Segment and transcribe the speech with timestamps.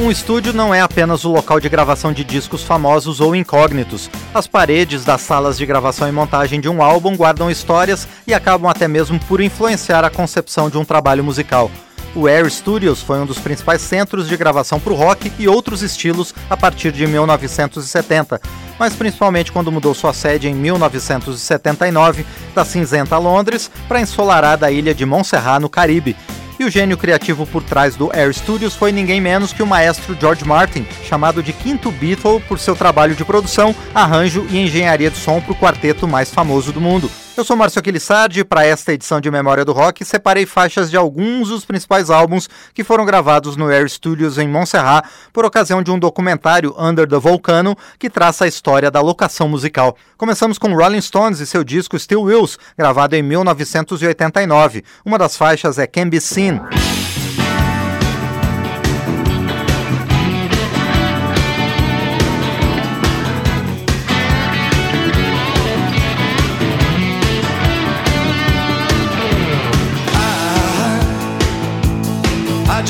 [0.00, 4.08] Um estúdio não é apenas o local de gravação de discos famosos ou incógnitos.
[4.32, 8.70] As paredes das salas de gravação e montagem de um álbum guardam histórias e acabam
[8.70, 11.70] até mesmo por influenciar a concepção de um trabalho musical.
[12.14, 15.82] O Air Studios foi um dos principais centros de gravação para o rock e outros
[15.82, 18.40] estilos a partir de 1970,
[18.78, 24.94] mas principalmente quando mudou sua sede em 1979 da cinzenta Londres para a ensolarada ilha
[24.94, 26.16] de Montserrat, no Caribe,
[26.60, 30.14] e o gênio criativo por trás do Air Studios foi ninguém menos que o maestro
[30.20, 35.16] George Martin, chamado de quinto Beatle por seu trabalho de produção, arranjo e engenharia de
[35.16, 37.10] som para o quarteto mais famoso do mundo.
[37.36, 40.96] Eu sou Márcio Aquilissardi e para esta edição de Memória do Rock separei faixas de
[40.96, 45.90] alguns dos principais álbuns que foram gravados no Air Studios em Montserrat por ocasião de
[45.90, 49.96] um documentário Under the Volcano que traça a história da locação musical.
[50.18, 54.84] Começamos com Rolling Stones e seu disco Still Wills, gravado em 1989.
[55.04, 56.60] Uma das faixas é Can Be Seen.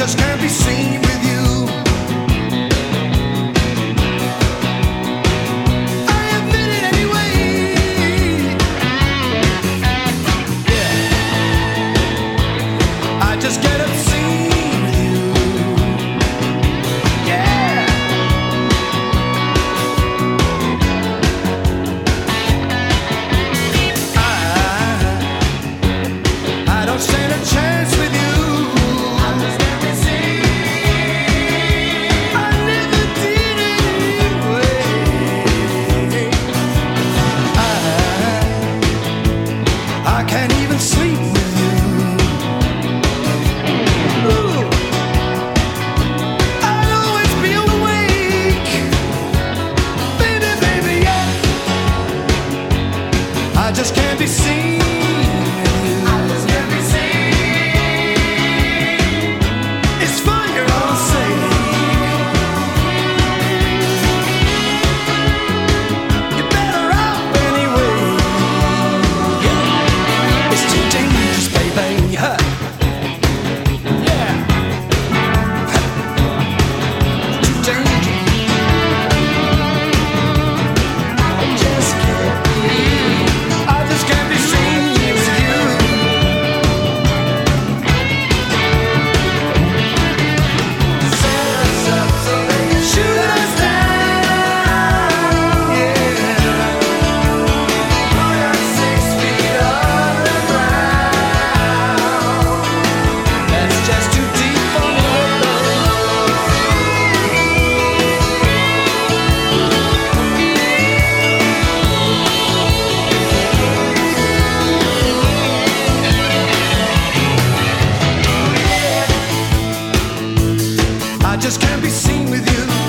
[0.01, 0.80] Just can't be seen
[121.31, 122.80] I just can't be seen with you.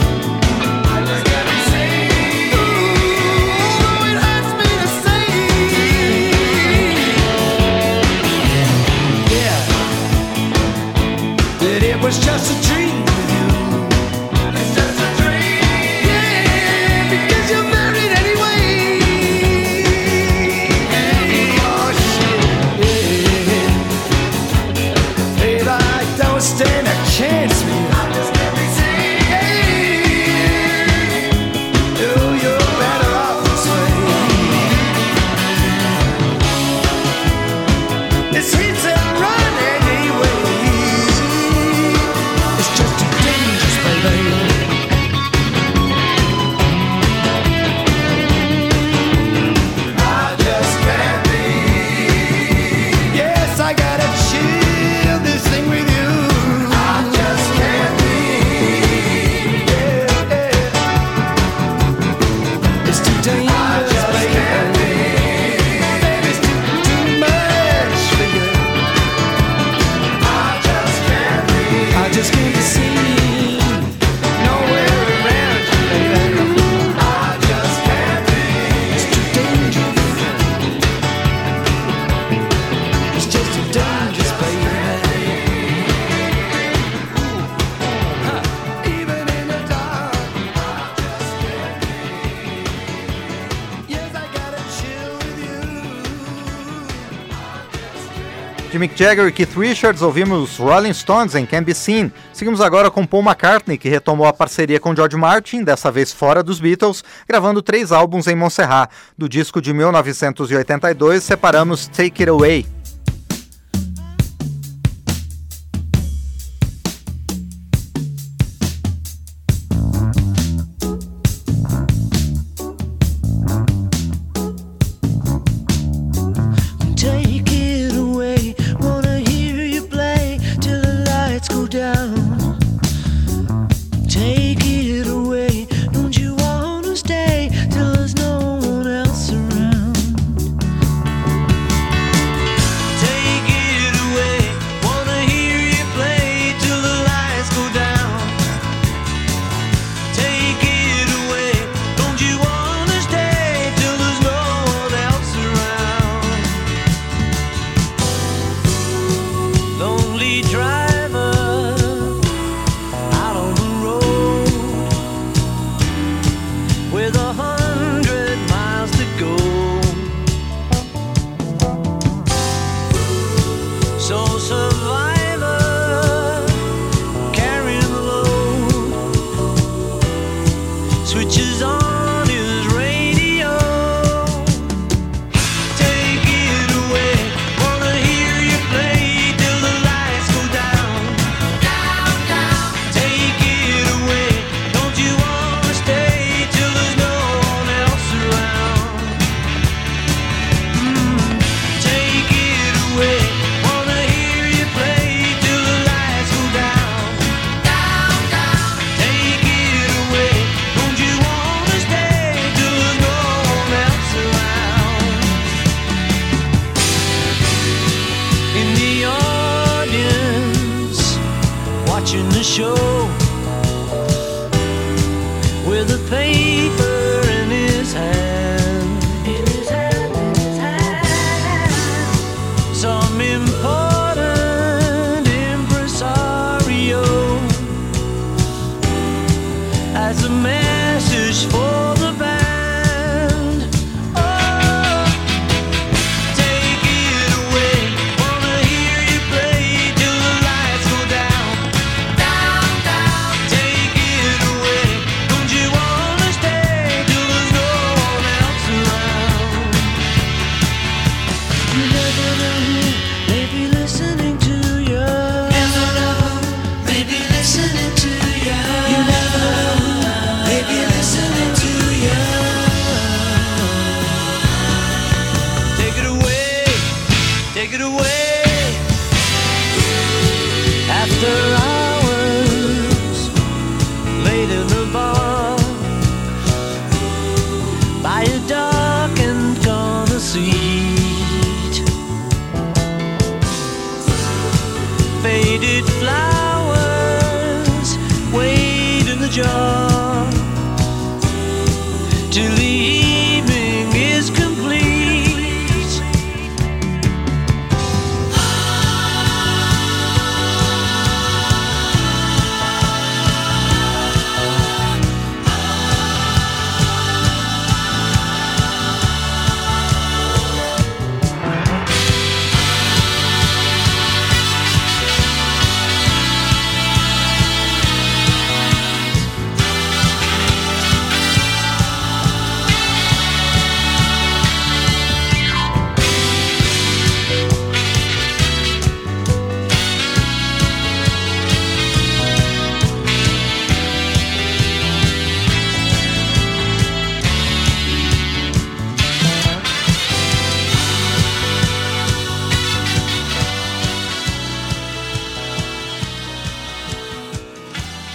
[99.02, 102.14] Jagger e Keith Richards, ouvimos Rolling Stones em Can Be Seen.
[102.32, 106.44] Seguimos agora com Paul McCartney, que retomou a parceria com George Martin, dessa vez fora
[106.44, 108.92] dos Beatles, gravando três álbuns em Montserrat.
[109.18, 112.81] Do disco de 1982, separamos Take It Away.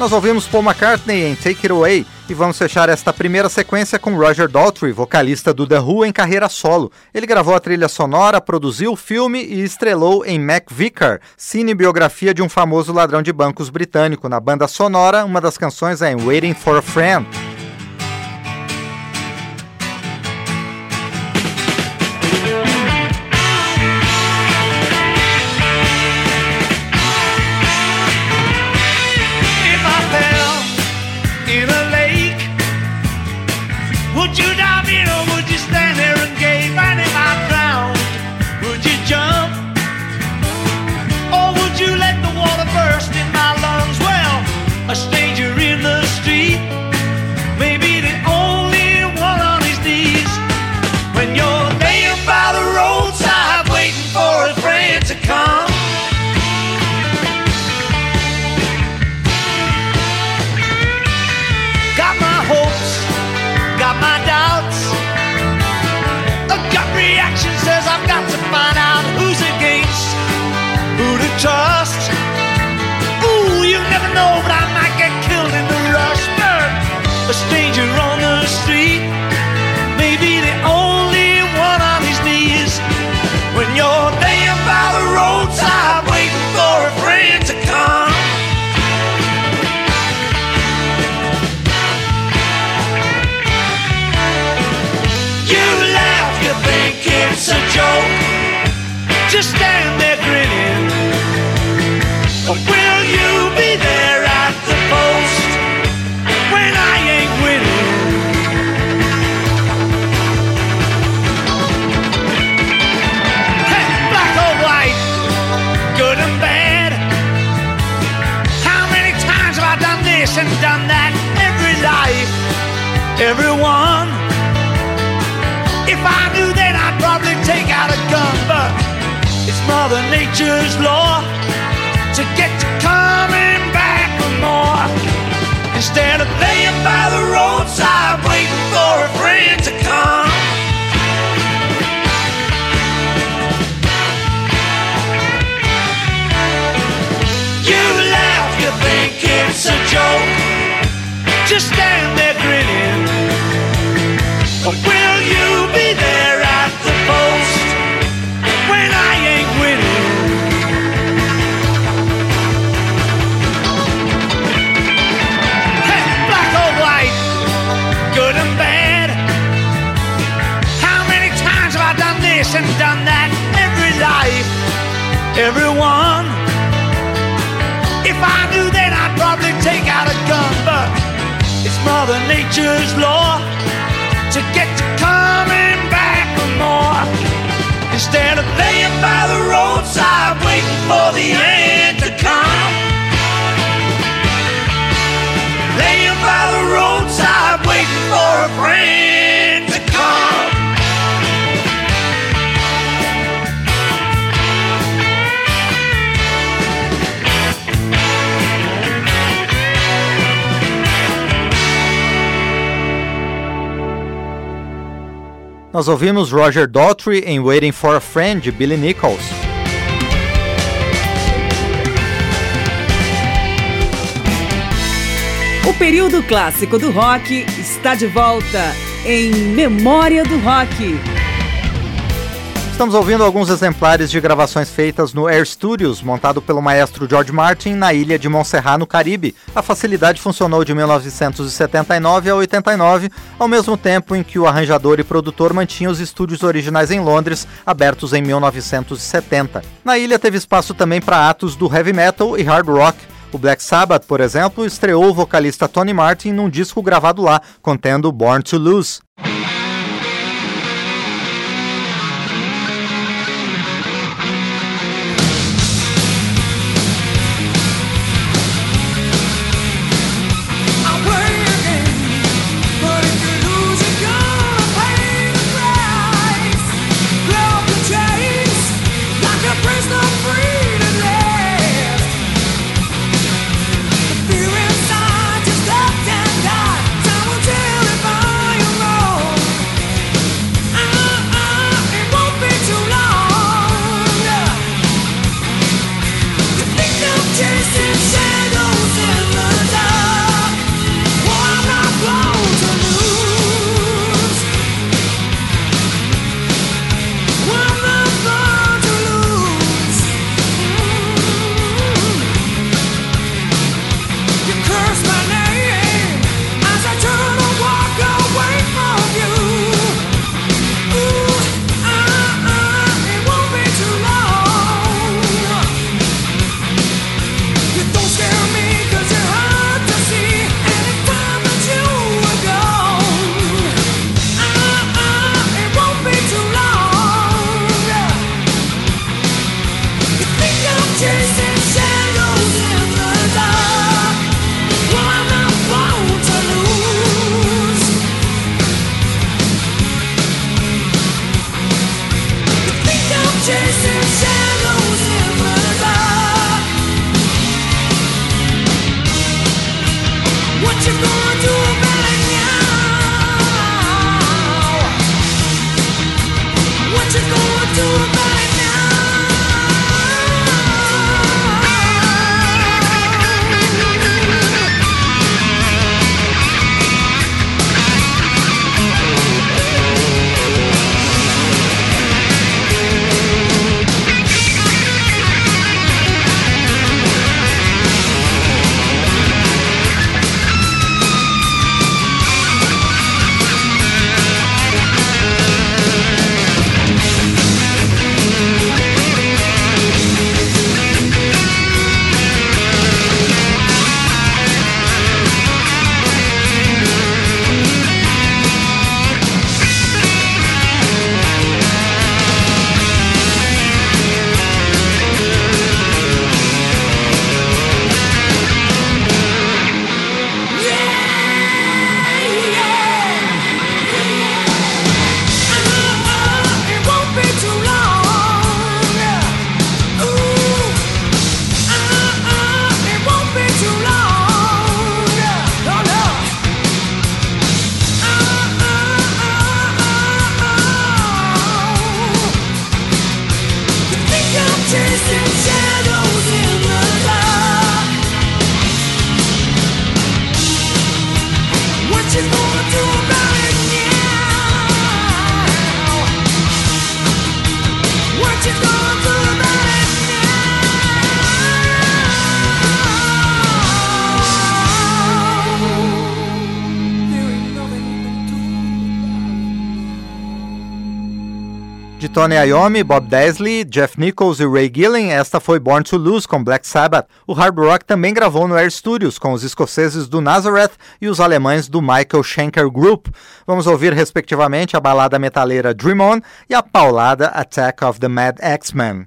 [0.07, 4.17] Nós ouvimos Paul McCartney em Take It Away e vamos fechar esta primeira sequência com
[4.17, 6.93] Roger Daltrey, vocalista do The Who em carreira solo.
[7.13, 12.49] Ele gravou a trilha sonora, produziu o filme e estrelou em MacVicar, cinebiografia de um
[12.49, 14.29] famoso ladrão de bancos britânico.
[14.29, 17.27] Na banda sonora, uma das canções é Waiting for a Friend.
[74.17, 76.69] over, I might get killed in the rush, but
[77.31, 77.87] a stranger
[130.39, 131.23] Nature's law
[132.13, 134.85] to get you coming back for more.
[135.75, 140.29] Instead of laying by the roadside waiting for a friend to come.
[147.65, 151.49] You laugh, you think it's a joke.
[151.49, 152.16] Just stand
[182.57, 183.37] Nature's law
[184.33, 187.93] to get you coming back for more.
[187.93, 191.66] Instead of laying by the roadside waiting for the end
[215.77, 219.21] Nós ouvimos Roger Daltrey em Waiting for a Friend de Billy Nichols.
[225.69, 231.16] O período clássico do rock está de volta em Memória do Rock.
[232.77, 237.71] Estamos ouvindo alguns exemplares de gravações feitas no Air Studios, montado pelo maestro George Martin
[237.71, 239.35] na ilha de Montserrat, no Caribe.
[239.55, 245.05] A facilidade funcionou de 1979 a 89, ao mesmo tempo em que o arranjador e
[245.05, 249.63] produtor mantinha os estúdios originais em Londres, abertos em 1970.
[249.83, 252.99] Na ilha teve espaço também para atos do heavy metal e hard rock.
[253.33, 258.13] O Black Sabbath, por exemplo, estreou o vocalista Tony Martin num disco gravado lá, contendo
[258.13, 258.99] Born to Lose.
[472.27, 476.43] Tony Iommi, Bob Daisley, Jeff Nichols e Ray Gillen, esta foi Born to Lose com
[476.43, 477.07] Black Sabbath.
[477.25, 481.21] O hard rock também gravou no Air Studios com os escoceses do Nazareth e os
[481.21, 483.07] alemães do Michael Schenker Group.
[483.47, 488.41] Vamos ouvir respectivamente a balada metaleira Dream On e a paulada Attack of the Mad
[488.41, 489.07] X-Men.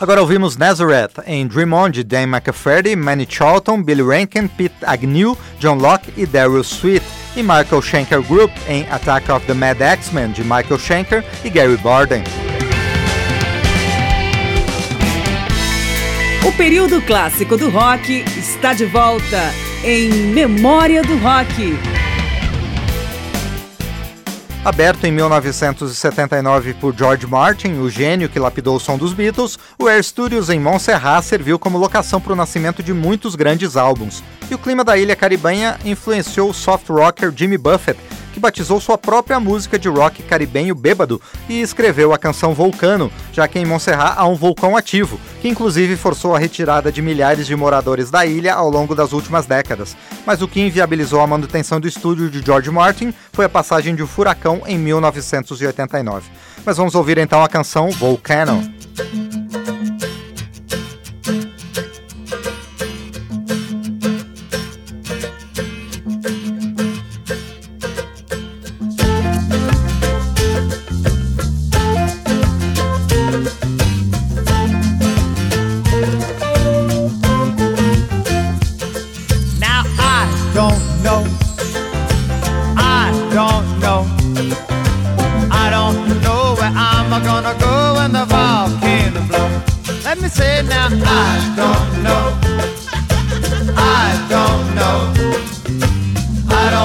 [0.00, 5.36] Agora ouvimos Nazareth em Dream On de Dan McCafferty, Manny Charlton, Billy Rankin, Pete Agnew,
[5.58, 7.02] John Locke e Daryl Sweet,
[7.34, 11.76] e Michael Schenker Group em Attack of the Mad X-Men de Michael Schenker e Gary
[11.78, 12.22] Barden.
[16.46, 21.97] O período clássico do rock está de volta em Memória do Rock.
[24.68, 29.88] Aberto em 1979 por George Martin, o gênio que lapidou o som dos Beatles, o
[29.88, 34.22] Air Studios em Montserrat serviu como locação para o nascimento de muitos grandes álbuns.
[34.50, 37.98] E o clima da ilha caribenha influenciou o soft rocker Jimmy Buffett,
[38.38, 43.48] que batizou sua própria música de rock caribenho bêbado e escreveu a canção Vulcano, já
[43.48, 47.56] que em Montserrat há um vulcão ativo, que inclusive forçou a retirada de milhares de
[47.56, 49.96] moradores da ilha ao longo das últimas décadas.
[50.24, 54.04] Mas o que inviabilizou a manutenção do estúdio de George Martin foi a passagem de
[54.04, 56.30] um furacão em 1989.
[56.64, 58.62] Mas vamos ouvir então a canção Volcano.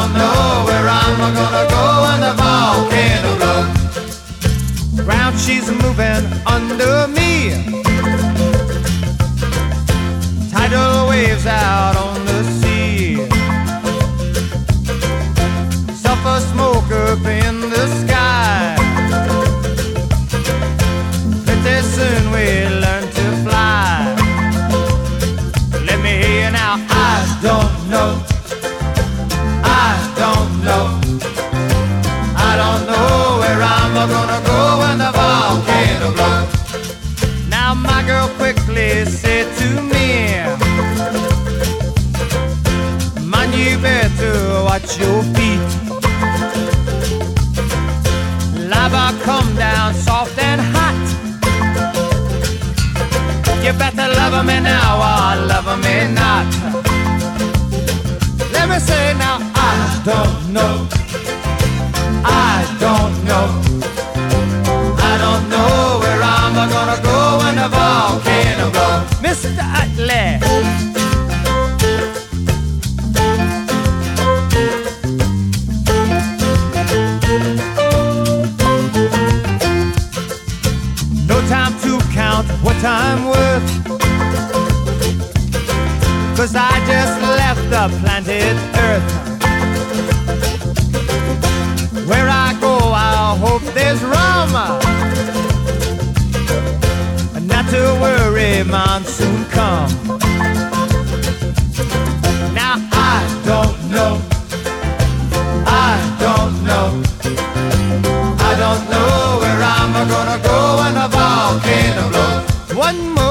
[0.03, 5.05] Don't know where I'm gonna go when the volcano blows.
[5.05, 7.31] Ground she's moving under me.
[10.51, 12.12] Tidal waves out on
[44.97, 45.59] your feet.
[48.69, 51.03] Lava come down soft and hot.
[53.63, 56.47] You better love me now or love me not.
[58.53, 61.02] Let me say now, I don't know.
[87.73, 88.55] The planet
[88.87, 89.09] Earth.
[92.07, 94.51] Where I go, I hope there's rum.
[97.51, 99.89] Not to worry, monsoon come.
[102.53, 103.17] Now I
[103.49, 104.13] don't know.
[105.65, 105.93] I
[106.25, 106.87] don't know.
[108.49, 112.77] I don't know where I'm gonna go when the volcano blows.
[112.77, 113.22] One more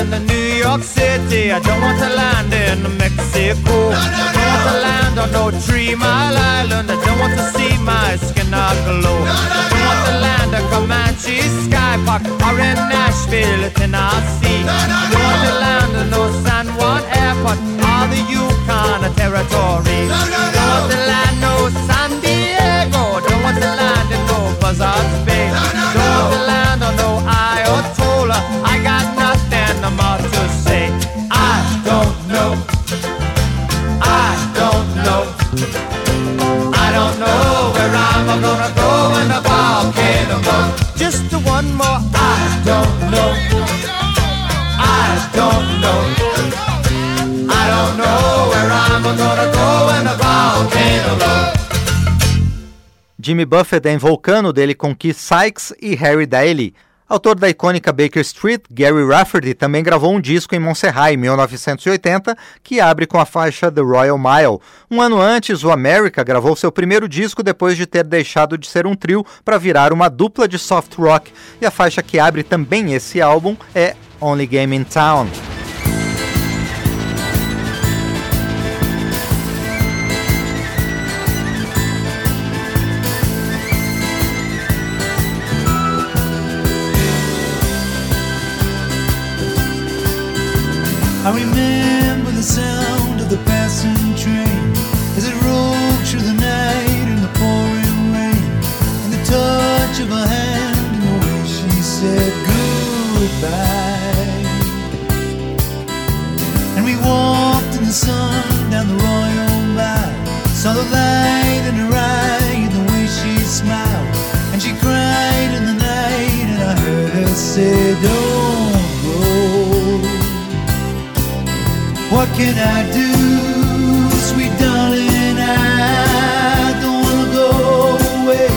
[0.00, 1.52] in the New York City.
[1.52, 3.76] I don't want to land in Mexico.
[3.92, 6.90] I don't want to land on no Three Mile Island.
[6.90, 9.20] I don't want to see my skin glow.
[9.26, 14.62] I don't want to land in Comanche Sky Park or in Nashville, Tennessee.
[14.66, 17.58] I don't want to land in no San Juan Airport
[17.90, 20.00] or the Yukon Territory.
[20.10, 20.22] I
[20.54, 21.54] don't want to land no
[21.86, 23.02] San Diego.
[23.26, 25.48] Don't want to land in no Buzzards Bay.
[25.94, 28.40] Don't want to land on no Ayatollah.
[28.72, 28.83] I
[38.34, 40.98] I'm gonna go when the volcano blows.
[40.98, 42.00] Just one more.
[42.12, 43.30] I don't know.
[44.76, 46.00] I don't know.
[47.48, 51.52] I don't know where I'm gonna go when the volcano.
[53.20, 56.74] Jimmy Buffett em Vulcano dele com Keith Sykes e Harry Daly.
[57.14, 62.36] Autor da icônica Baker Street, Gary Rafferty também gravou um disco em Montserrat em 1980
[62.60, 64.58] que abre com a faixa The Royal Mile.
[64.90, 68.84] Um ano antes, o America gravou seu primeiro disco depois de ter deixado de ser
[68.84, 72.94] um trio para virar uma dupla de soft rock, e a faixa que abre também
[72.94, 75.28] esse álbum é Only Game in Town.
[91.26, 94.72] I remember the sound of the passing train
[95.16, 98.44] as it rolled through the night in the pouring rain,
[99.04, 103.64] and the touch of her hand and the way she said goodbye.
[106.76, 111.92] And we walked in the sun down the Royal Mile, saw the light in her
[111.94, 114.14] eye and the way she smiled,
[114.52, 118.53] and she cried in the night, and I heard her say, Don't
[122.36, 123.10] can I do,
[124.30, 125.38] sweet darling?
[125.38, 127.48] I don't wanna go
[128.18, 128.50] away.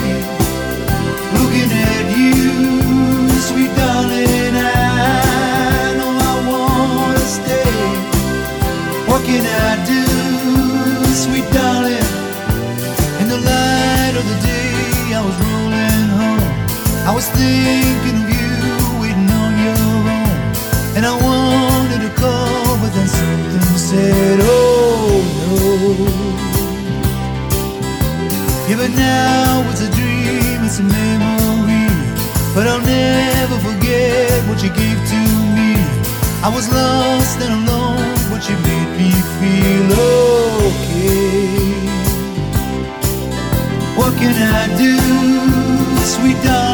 [1.38, 7.78] Looking at you, sweet darling, I know I wanna stay.
[9.10, 10.04] What can I do,
[11.26, 12.10] sweet darling?
[13.22, 16.48] In the light of the day, I was rolling home.
[17.10, 18.17] I was thinking
[23.98, 25.54] said, Oh no.
[28.70, 31.88] Yeah, but now it's a dream, it's a memory.
[32.56, 35.22] But I'll never forget what you gave to
[35.58, 35.72] me.
[36.48, 39.88] I was lost and alone, but you made me feel
[40.68, 41.18] okay.
[44.00, 44.94] What can I do,
[46.14, 46.67] sweet darling?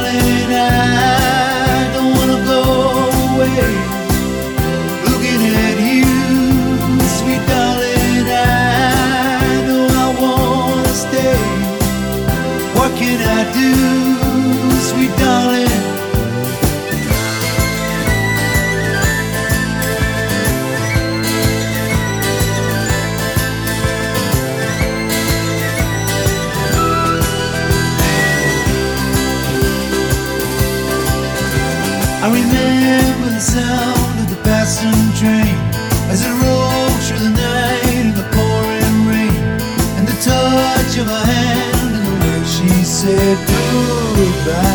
[32.23, 35.57] I remember the sound of the passing train
[36.09, 39.36] as it rolled through the night in the pouring rain,
[39.97, 43.38] and the touch of her hand and the way she said
[44.15, 44.71] goodbye.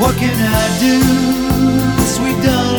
[0.00, 0.96] What can I do,
[2.06, 2.71] sweet darling?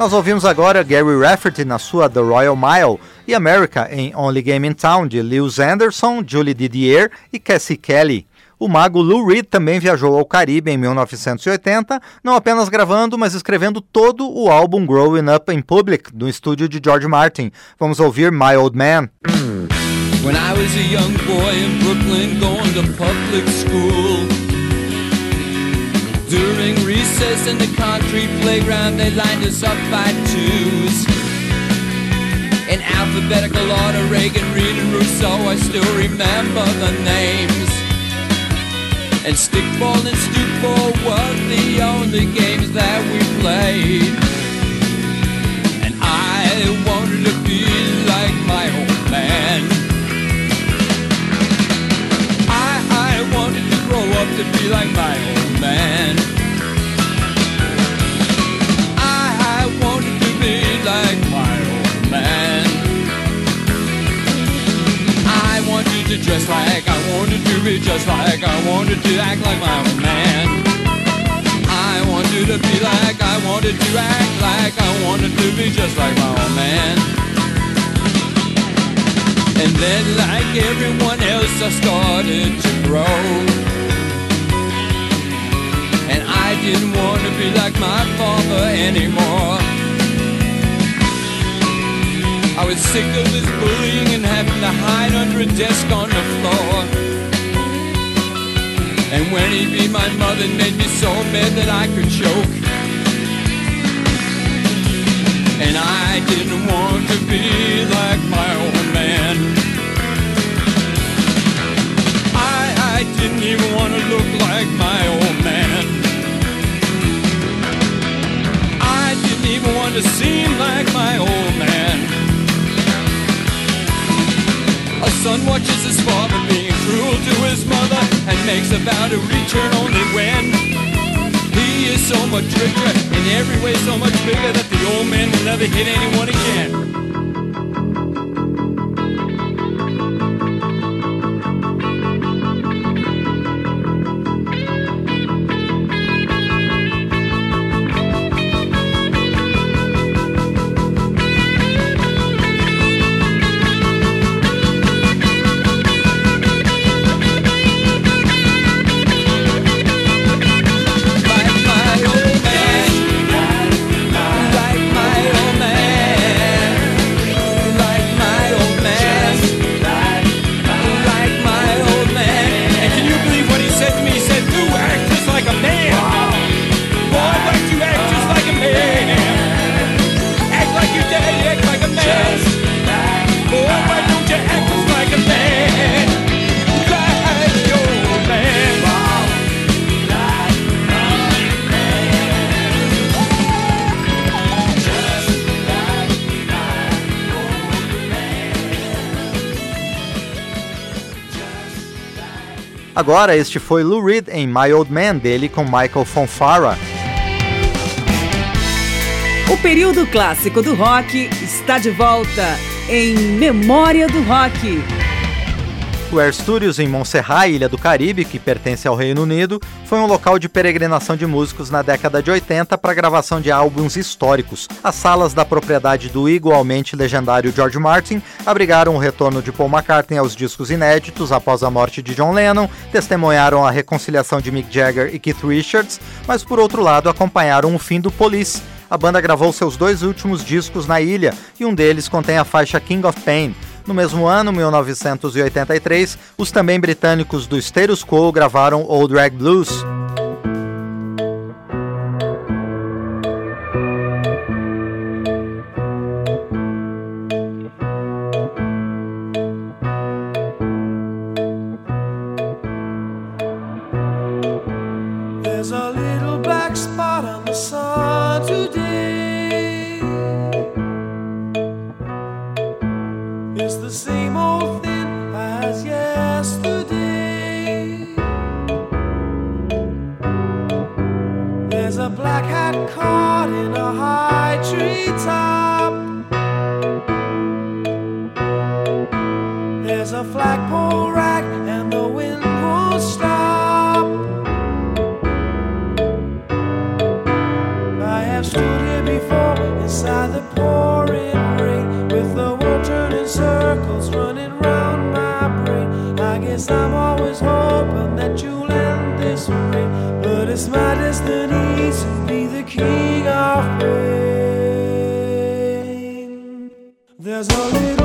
[0.00, 2.98] Nós ouvimos agora Gary Rafferty na sua The Royal Mile
[3.28, 8.26] e America em Only Game in Town de Lewis Anderson, Julie Didier e Cassie Kelly.
[8.58, 13.82] O mago Lou Reed também viajou ao Caribe em 1980, não apenas gravando, mas escrevendo
[13.82, 17.52] todo o álbum Growing Up in Public, do estúdio de George Martin.
[17.78, 19.10] Vamos ouvir My Old Man.
[20.24, 24.49] When I was a young boy in Brooklyn going to public school
[26.30, 31.02] During recess in the concrete playground they lined us up by twos.
[32.70, 37.70] In alphabetical order, Reagan, Reed and Rousseau I still remember the names.
[39.26, 44.14] And stickball and stoopball were the only games that we played.
[45.82, 46.46] And I
[46.86, 47.79] wanted to be
[54.24, 56.16] grow to be like my old man.
[58.98, 62.64] I, wanted to be like my old man.
[65.24, 69.40] I wanted to dress like I wanted to be just like I wanted to act
[69.42, 70.46] like my old man.
[71.68, 75.96] I wanted to be like I wanted to act like I wanted to be just
[75.96, 76.96] like my old man.
[79.62, 83.79] And then, like everyone else, I started to grow.
[86.62, 89.56] Didn't want to be like my father anymore.
[92.60, 96.24] I was sick of this bullying and having to hide under a desk on the
[96.36, 96.72] floor.
[99.10, 102.54] And when he beat my mother, it made me so mad that I could choke.
[105.64, 109.34] And I didn't want to be like my old man.
[112.36, 112.62] I,
[112.94, 115.59] I didn't even want to look like my old man.
[120.00, 121.98] Even want to seem like my old man.
[125.02, 129.16] A son watches his father being cruel to his mother and makes a vow to
[129.16, 130.44] return only when
[131.52, 135.30] he is so much richer, in every way so much bigger that the old man
[135.30, 136.99] will never hit anyone again.
[203.10, 206.78] Agora, este foi Lou Reed em My Old Man, dele com Michael Fonfara.
[209.52, 212.56] O período clássico do rock está de volta
[212.88, 214.99] em Memória do Rock.
[216.18, 220.38] Air Studios em Montserrat, Ilha do Caribe, que pertence ao Reino Unido, foi um local
[220.38, 224.66] de peregrinação de músicos na década de 80 para gravação de álbuns históricos.
[224.82, 230.18] As salas da propriedade do igualmente legendário George Martin abrigaram o retorno de Paul McCartney
[230.18, 235.14] aos discos inéditos após a morte de John Lennon, testemunharam a reconciliação de Mick Jagger
[235.14, 238.62] e Keith Richards, mas por outro lado acompanharam o fim do Police.
[238.90, 242.80] A banda gravou seus dois últimos discos na ilha e um deles contém a faixa
[242.80, 243.54] King of Pain.
[243.86, 249.84] No mesmo ano, 1983, os também britânicos do Status Quo gravaram Old Rag Blues.
[317.30, 317.99] There's little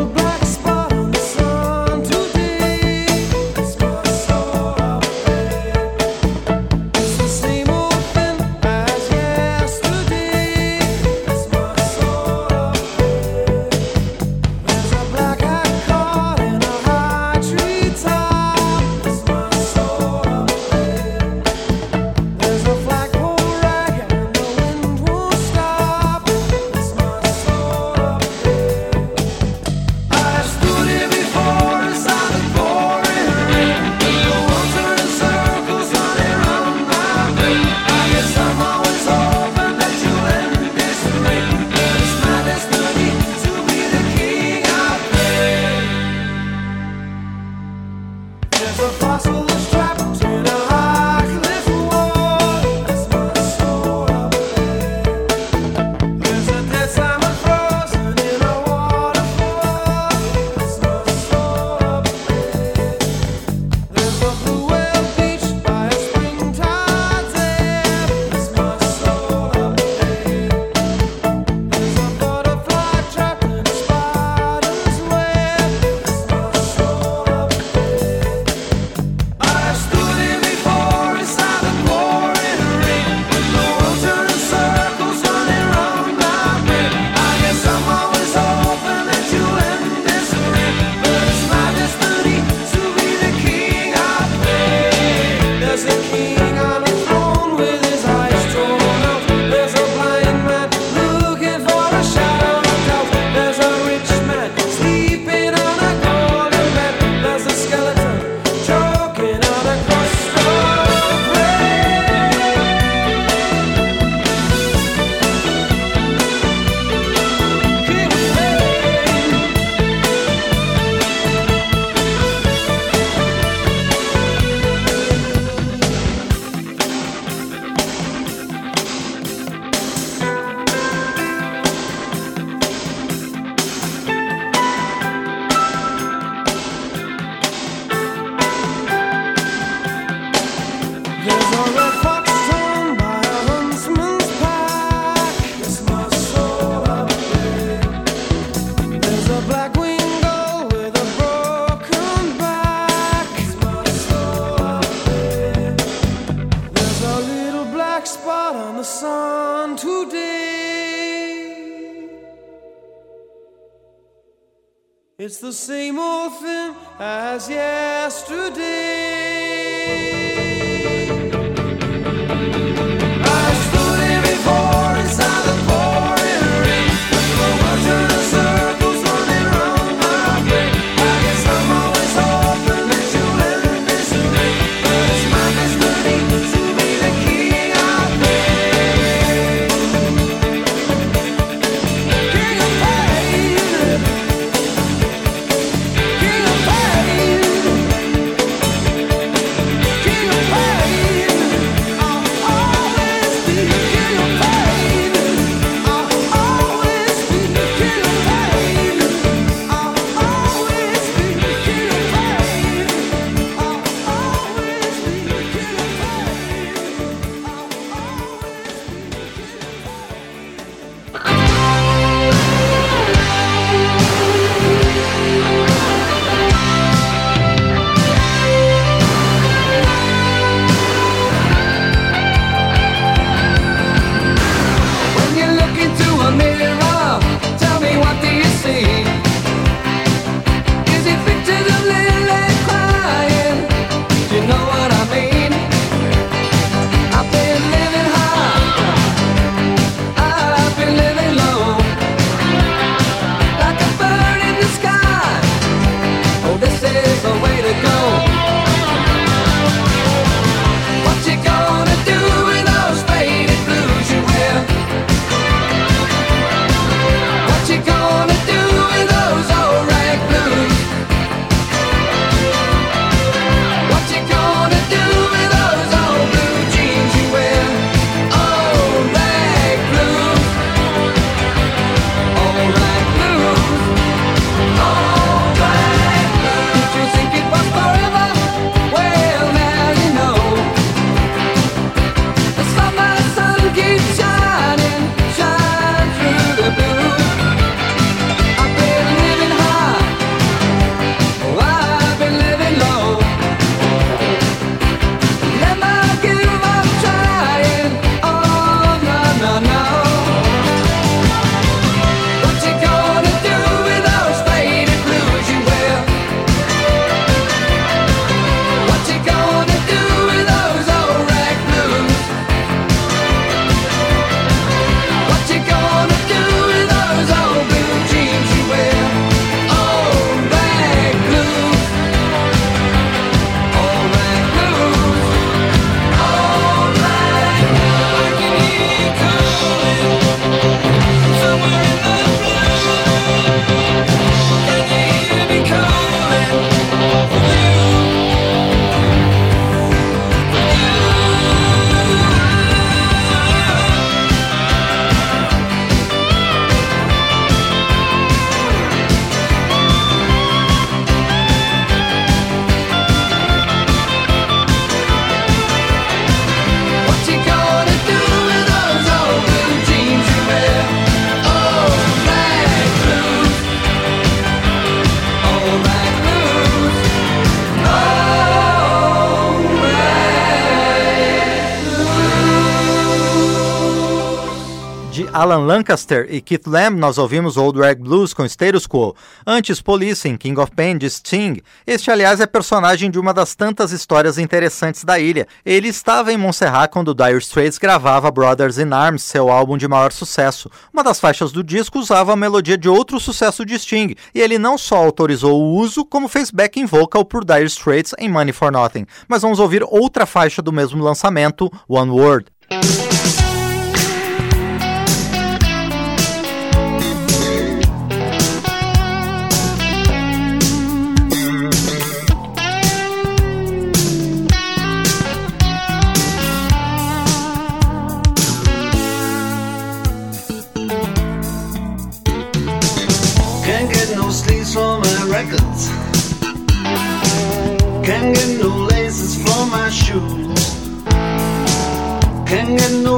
[385.46, 389.16] Alan Lancaster e Keith Lamb, nós ouvimos Old Rag Blues com Status Quo.
[389.46, 391.62] Antes, Policing, King of Pain de Sting.
[391.86, 395.48] Este, aliás, é personagem de uma das tantas histórias interessantes da ilha.
[395.64, 400.12] Ele estava em Montserrat quando Dire Straits gravava Brothers in Arms, seu álbum de maior
[400.12, 400.68] sucesso.
[400.92, 404.58] Uma das faixas do disco usava a melodia de outro sucesso de Sting, e ele
[404.58, 408.72] não só autorizou o uso, como fez backing vocal por Dire Straits em Money for
[408.72, 409.06] Nothing.
[409.28, 412.48] Mas vamos ouvir outra faixa do mesmo lançamento, One Word.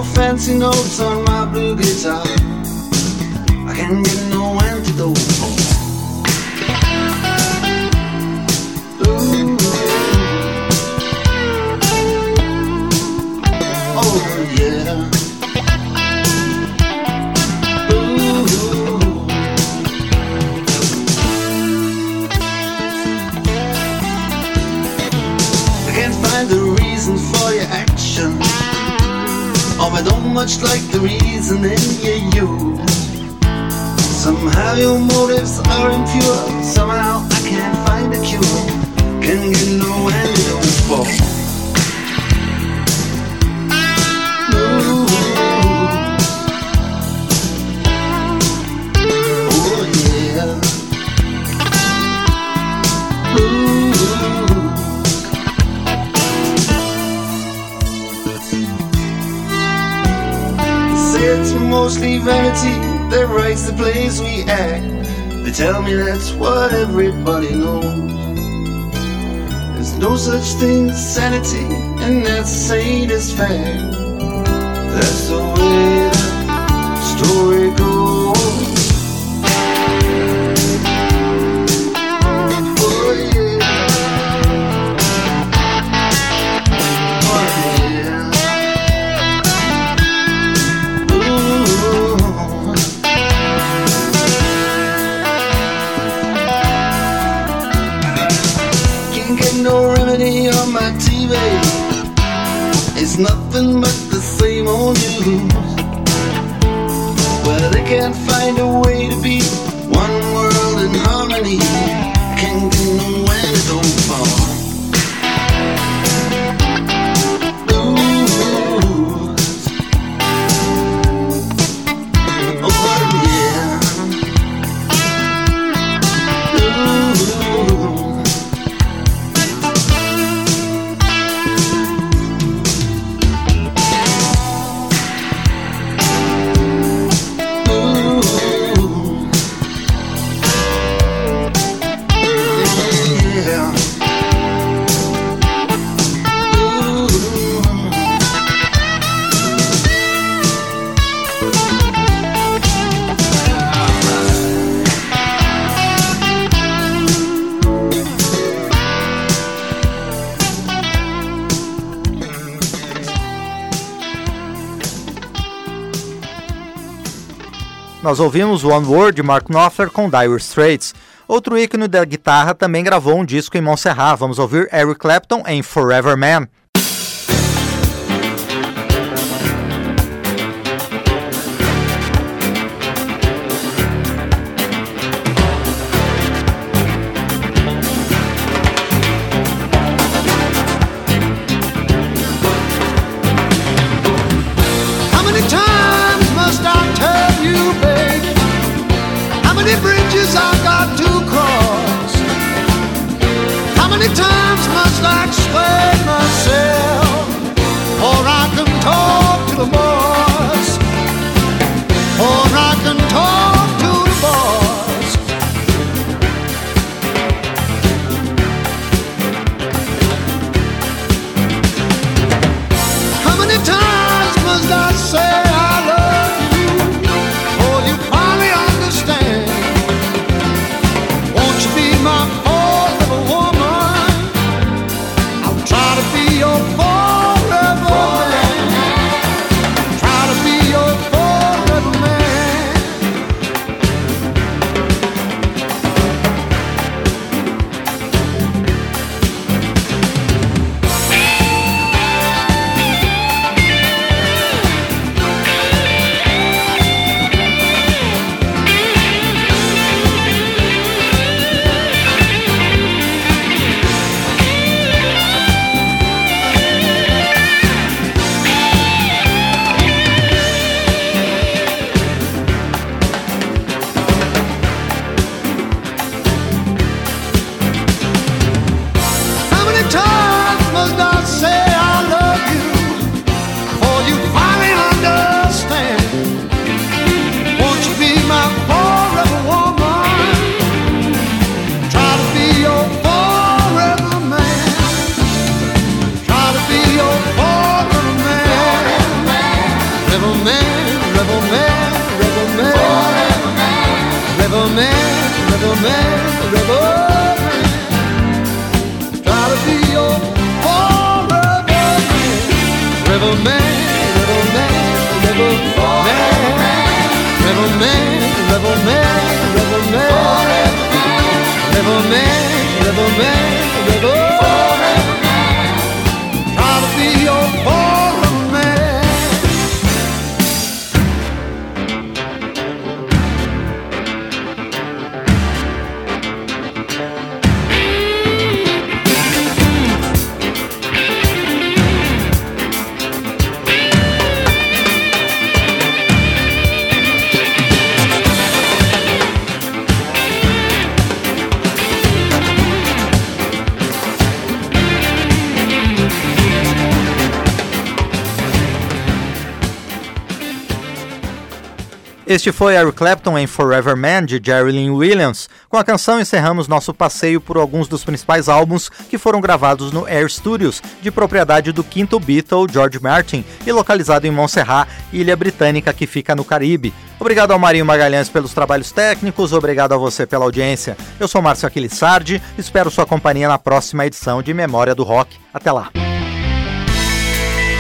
[0.04, 2.24] Fancy notes on my blue guitar.
[3.68, 5.37] I can't get no antidote.
[35.38, 36.57] Motives are impure.
[65.58, 67.84] Tell me that's what everybody knows.
[69.74, 71.66] There's no such thing as sanity,
[72.04, 72.52] and that's
[73.10, 73.92] as fact.
[74.94, 78.17] That's the way the story goes.
[103.20, 105.52] Nothing but the same old news.
[107.48, 108.67] Well, they can't find a
[168.08, 170.96] Nós ouvimos One Word de Mark Knopfler com Dire Straits.
[171.28, 174.18] Outro ícone da guitarra também gravou um disco em Montserrat.
[174.18, 176.48] Vamos ouvir Eric Clapton em Forever Man.
[313.20, 313.62] little man,
[314.16, 314.74] little man,
[315.26, 316.30] little man,
[317.42, 319.08] little man, little man,
[319.56, 320.72] little man,
[321.74, 323.57] little man, little man.
[362.38, 365.50] Este foi Eric Clapton em Forever Man, de Jerry Lynn Williams.
[365.68, 370.06] Com a canção encerramos nosso passeio por alguns dos principais álbuns que foram gravados no
[370.06, 375.92] Air Studios, de propriedade do quinto Beatle, George Martin, e localizado em Montserrat, ilha britânica
[375.92, 376.94] que fica no Caribe.
[377.20, 380.96] Obrigado ao Marinho Magalhães pelos trabalhos técnicos, obrigado a você pela audiência.
[381.20, 385.40] Eu sou Márcio Aquilissardi, espero sua companhia na próxima edição de Memória do Rock.
[385.52, 385.90] Até lá!